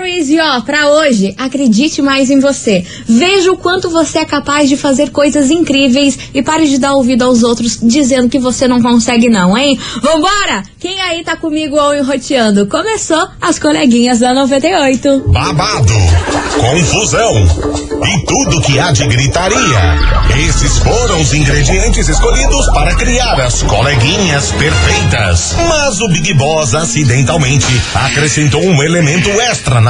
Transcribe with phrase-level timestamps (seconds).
[0.00, 0.30] Cherries!
[0.30, 2.84] E ó, pra hoje, acredite mais em você.
[3.06, 7.22] Veja o quanto você é capaz de fazer coisas incríveis e pare de dar ouvido
[7.22, 9.78] aos outros dizendo que você não consegue não, hein?
[10.02, 10.62] Vambora!
[10.78, 12.66] Quem aí tá comigo ou enroteando?
[12.66, 15.24] Começou as coleguinhas da 98.
[15.28, 15.92] Babado,
[16.58, 17.34] confusão
[18.06, 19.58] e tudo que há de gritaria.
[20.48, 25.54] Esses foram os ingredientes escolhidos para criar as coleguinhas perfeitas.
[25.68, 29.89] Mas o Big Boss acidentalmente acrescentou um elemento extra na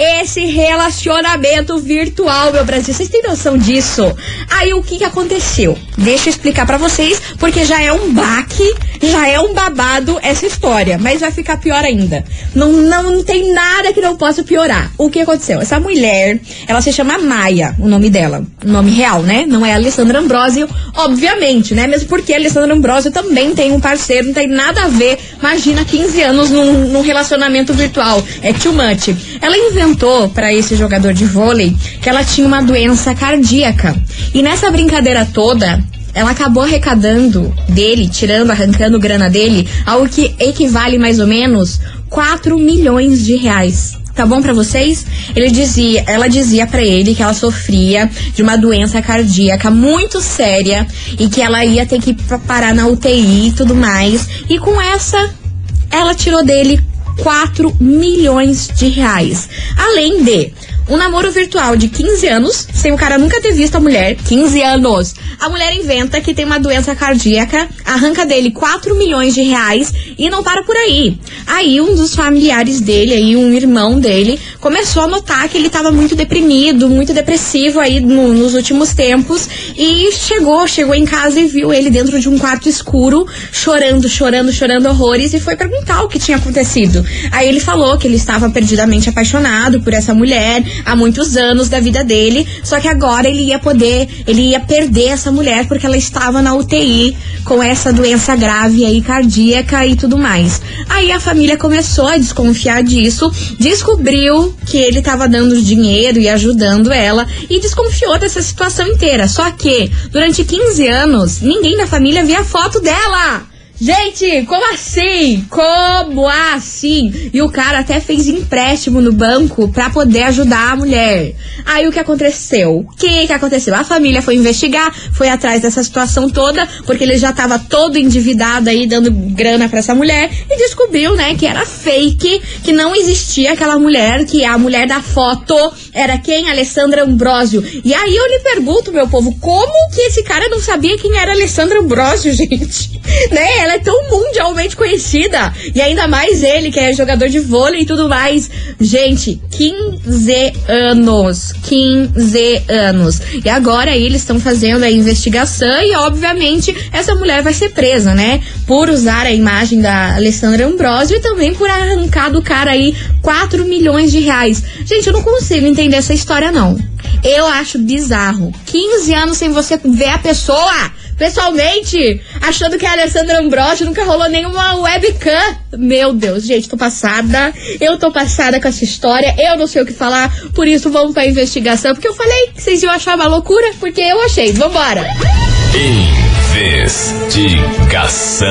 [0.01, 2.95] esse relacionamento virtual, meu Brasil.
[2.95, 4.03] Vocês têm noção disso?
[4.49, 5.77] Aí o que, que aconteceu?
[5.99, 10.47] Deixa eu explicar para vocês, porque já é um baque, já é um babado essa
[10.47, 12.25] história, mas vai ficar pior ainda.
[12.55, 14.91] Não, não, não tem nada que não possa piorar.
[14.97, 15.61] O que aconteceu?
[15.61, 18.43] Essa mulher, ela se chama Maia, o nome dela.
[18.65, 19.45] O nome real, né?
[19.47, 21.87] Não é Alessandra Ambrosio, obviamente, né?
[21.87, 25.19] Mesmo porque Alessandra Ambrosio também tem um parceiro, não tem nada a ver.
[25.39, 28.25] Imagina 15 anos num, num relacionamento virtual.
[28.41, 29.15] É too much.
[29.43, 33.97] Ela inventou contou para esse jogador de vôlei que ela tinha uma doença cardíaca.
[34.33, 35.83] E nessa brincadeira toda,
[36.15, 42.57] ela acabou arrecadando dele, tirando, arrancando grana dele, algo que equivale mais ou menos 4
[42.57, 43.99] milhões de reais.
[44.15, 45.05] Tá bom pra vocês?
[45.35, 50.87] Ele dizia, ela dizia pra ele que ela sofria de uma doença cardíaca muito séria
[51.19, 52.15] e que ela ia ter que
[52.47, 54.29] parar na UTI e tudo mais.
[54.49, 55.31] E com essa,
[55.91, 56.81] ela tirou dele
[57.19, 59.49] 4 milhões de reais.
[59.77, 60.53] Além de
[60.91, 64.17] um namoro virtual de 15 anos, sem o cara nunca ter visto a mulher.
[64.17, 65.15] 15 anos.
[65.39, 70.29] A mulher inventa que tem uma doença cardíaca, arranca dele 4 milhões de reais e
[70.29, 71.17] não para por aí.
[71.47, 75.93] Aí um dos familiares dele, aí um irmão dele, começou a notar que ele estava
[75.93, 81.47] muito deprimido, muito depressivo aí no, nos últimos tempos e chegou, chegou em casa e
[81.47, 86.09] viu ele dentro de um quarto escuro, chorando, chorando, chorando horrores e foi perguntar o
[86.09, 87.05] que tinha acontecido.
[87.31, 91.81] Aí ele falou que ele estava perdidamente apaixonado por essa mulher, há muitos anos da
[91.81, 95.97] vida dele, só que agora ele ia poder, ele ia perder essa mulher porque ela
[95.97, 100.61] estava na UTI com essa doença grave aí cardíaca e tudo mais.
[100.89, 106.93] Aí a família começou a desconfiar disso, descobriu que ele estava dando dinheiro e ajudando
[106.93, 109.29] ela e desconfiou dessa situação inteira.
[109.29, 113.50] Só que durante 15 anos ninguém na família via foto dela.
[113.81, 115.47] Gente, como assim?
[115.49, 117.31] Como assim?
[117.33, 121.35] E o cara até fez empréstimo no banco para poder ajudar a mulher.
[121.65, 122.81] Aí o que aconteceu?
[122.81, 123.75] O que, que aconteceu?
[123.75, 128.69] A família foi investigar, foi atrás dessa situação toda, porque ele já tava todo endividado
[128.69, 133.55] aí, dando grana para essa mulher, e descobriu, né, que era fake, que não existia
[133.55, 135.55] aquela mulher, que a mulher da foto
[135.95, 136.51] era quem?
[136.51, 137.65] Alessandra Ambrosio.
[137.83, 141.33] E aí eu lhe pergunto, meu povo, como que esse cara não sabia quem era
[141.33, 143.01] Alessandra Ambrosio, gente?
[143.31, 143.70] né?
[143.70, 145.53] ela é tão mundialmente conhecida.
[145.75, 148.51] E ainda mais ele, que é jogador de vôlei e tudo mais.
[148.81, 151.53] Gente, 15 anos.
[151.63, 153.21] 15 anos.
[153.45, 158.43] E agora eles estão fazendo a investigação e, obviamente, essa mulher vai ser presa, né?
[158.67, 163.65] Por usar a imagem da Alessandra Ambrosio e também por arrancar do cara aí 4
[163.65, 164.63] milhões de reais.
[164.85, 166.79] Gente, eu não consigo entender essa história, não.
[167.23, 168.53] Eu acho bizarro.
[168.67, 174.27] 15 anos sem você ver a pessoa pessoalmente, achando que a Alessandra Ambrosio nunca rolou
[174.31, 175.55] nenhuma webcam.
[175.77, 177.53] Meu Deus, gente, tô passada.
[177.79, 179.35] Eu tô passada com essa história.
[179.39, 181.93] Eu não sei o que falar, por isso vamos pra investigação.
[181.93, 184.55] Porque eu falei que vocês iam achar uma loucura, porque eu achei.
[184.55, 185.07] Vambora!
[186.55, 188.49] Investigação.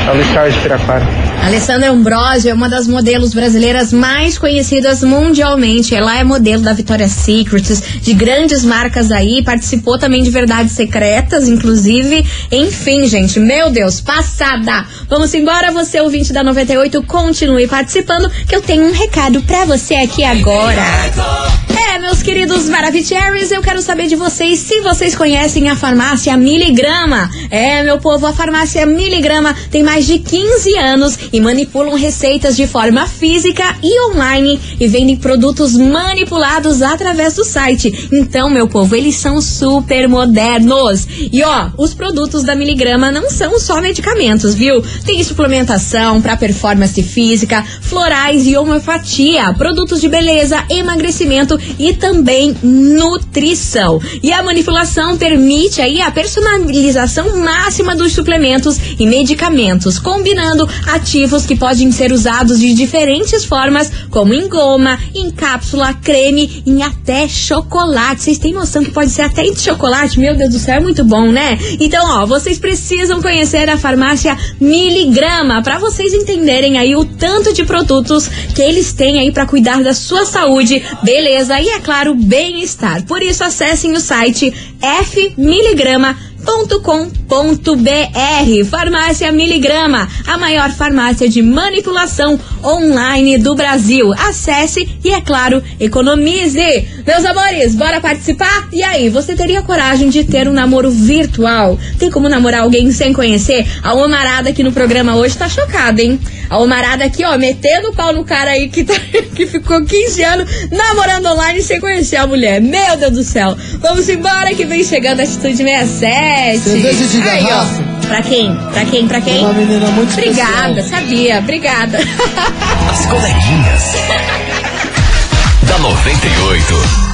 [0.07, 1.07] É o Luiz Carlos de Piraquara.
[1.45, 5.95] Alessandra Ambrosio é uma das modelos brasileiras mais conhecidas mundialmente.
[5.95, 7.63] Ela é modelo da Victoria's Secret,
[8.03, 12.25] de grandes marcas aí, participou também de Verdades Secretas, inclusive.
[12.51, 14.85] Enfim, gente, meu Deus, passada!
[15.09, 19.95] Vamos embora, você ouvinte da 98, continue participando, que eu tenho um recado pra você
[19.95, 20.83] aqui agora.
[21.95, 27.31] É, meus queridos Maravicheries, eu quero saber de vocês se vocês conhecem a farmácia Miligrama.
[27.51, 28.46] É, meu povo, a farmácia
[28.87, 34.87] Miligrama tem mais de 15 anos e manipulam receitas de forma física e online e
[34.87, 38.09] vendem produtos manipulados através do site.
[38.13, 41.07] Então, meu povo, eles são super modernos.
[41.33, 44.83] E ó, os produtos da Miligrama não são só medicamentos, viu?
[45.05, 54.01] Tem suplementação para performance física, florais e homeopatia, produtos de beleza, emagrecimento e também nutrição.
[54.23, 58.36] E a manipulação permite aí a personalização máxima dos suplementos
[58.99, 65.31] e medicamentos, combinando ativos que podem ser usados de diferentes formas, como em goma, em
[65.31, 68.23] cápsula, creme, em até chocolate.
[68.23, 70.19] Vocês têm noção que pode ser até de chocolate?
[70.19, 71.59] Meu Deus do céu, é muito bom, né?
[71.81, 77.65] Então, ó, vocês precisam conhecer a farmácia Miligrama para vocês entenderem aí o tanto de
[77.65, 83.05] produtos que eles têm aí para cuidar da sua saúde, beleza e é claro, bem-estar.
[83.05, 84.53] Por isso acessem o site
[85.05, 87.27] fmiligrama .com.br
[88.71, 94.13] Farmácia Miligrama, a maior farmácia de manipulação online do Brasil.
[94.13, 96.89] Acesse e, é claro, economize.
[97.07, 98.69] Meus amores, bora participar?
[98.73, 101.79] E aí, você teria coragem de ter um namoro virtual?
[101.99, 103.67] Tem como namorar alguém sem conhecer?
[103.83, 106.19] A Omarada aqui no programa hoje tá chocada, hein?
[106.49, 108.95] A Omarada aqui, ó, metendo o pau no cara aí que, tá,
[109.35, 112.61] que ficou 15 anos namorando online sem conhecer a mulher.
[112.61, 113.57] Meu Deus do céu.
[113.81, 116.36] Vamos embora que vem chegando a Atitude 67.
[116.59, 118.07] Cerveja de Aí, ó.
[118.07, 118.55] Pra quem?
[118.73, 119.09] Pra quem?
[119.09, 119.41] Pra quem?
[119.45, 121.01] Uma menina muito Obrigada, especial.
[121.01, 121.39] sabia.
[121.39, 121.99] Obrigada.
[122.91, 123.95] As coleguinhas.
[125.67, 127.06] da 98.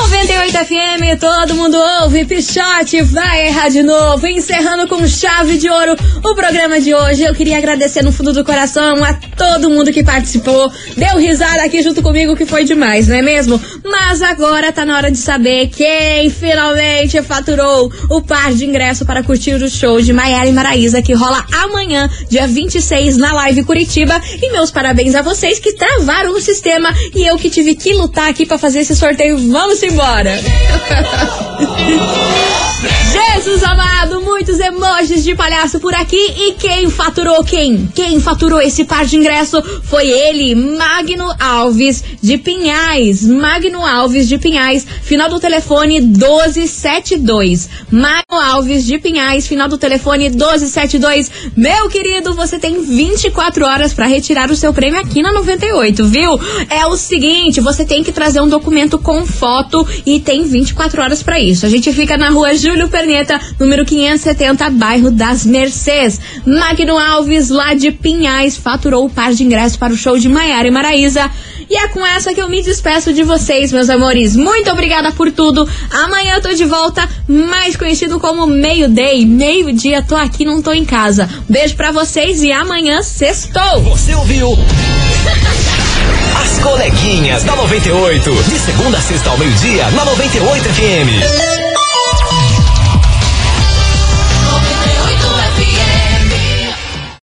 [0.00, 5.94] 98 FM, todo mundo ouve, Pichote vai errar de novo, encerrando com chave de ouro
[6.24, 7.22] o programa de hoje.
[7.22, 11.82] Eu queria agradecer no fundo do coração a todo mundo que participou, deu risada aqui
[11.82, 13.60] junto comigo, que foi demais, não é mesmo?
[13.84, 19.22] Mas agora tá na hora de saber quem finalmente faturou o par de ingresso para
[19.22, 24.18] curtir o show de Maiara e Maraísa, que rola amanhã, dia 26, na Live Curitiba.
[24.40, 28.30] E meus parabéns a vocês que travaram o sistema e eu que tive que lutar
[28.30, 29.36] aqui para fazer esse sorteio.
[29.50, 30.36] Vamos embora!
[33.12, 36.16] Jesus amado, muitos emojis de palhaço por aqui.
[36.16, 37.86] E quem faturou quem?
[37.94, 43.22] Quem faturou esse par de ingresso foi ele, Magno Alves de Pinhais.
[43.22, 47.68] Magno Alves de Pinhais, final do telefone 1272.
[47.90, 51.30] Magno Alves de Pinhais, final do telefone 1272.
[51.54, 56.40] Meu querido, você tem 24 horas para retirar o seu prêmio aqui na 98, viu?
[56.70, 61.22] É o seguinte, você tem que trazer um documento com foto e tem 24 horas
[61.22, 61.66] para isso.
[61.66, 63.84] A gente fica na rua Júlio Perneta, número
[64.34, 66.20] 570, bairro das Mercês.
[66.46, 70.68] Magno Alves, lá de Pinhais, faturou o par de ingressos para o show de Maiara
[70.68, 71.30] e Maraísa.
[71.68, 74.34] E é com essa que eu me despeço de vocês, meus amores.
[74.34, 75.68] Muito obrigada por tudo.
[75.90, 79.24] Amanhã eu tô de volta, mais conhecido como meio-day.
[79.24, 81.28] Meio-dia, tô aqui, não tô em casa.
[81.48, 83.82] Beijo pra vocês e amanhã sextou.
[83.82, 84.58] Você ouviu?
[86.42, 88.30] As coleguinhas da 98.
[88.48, 91.69] De segunda a sexta ao meio-dia, na 98 FM.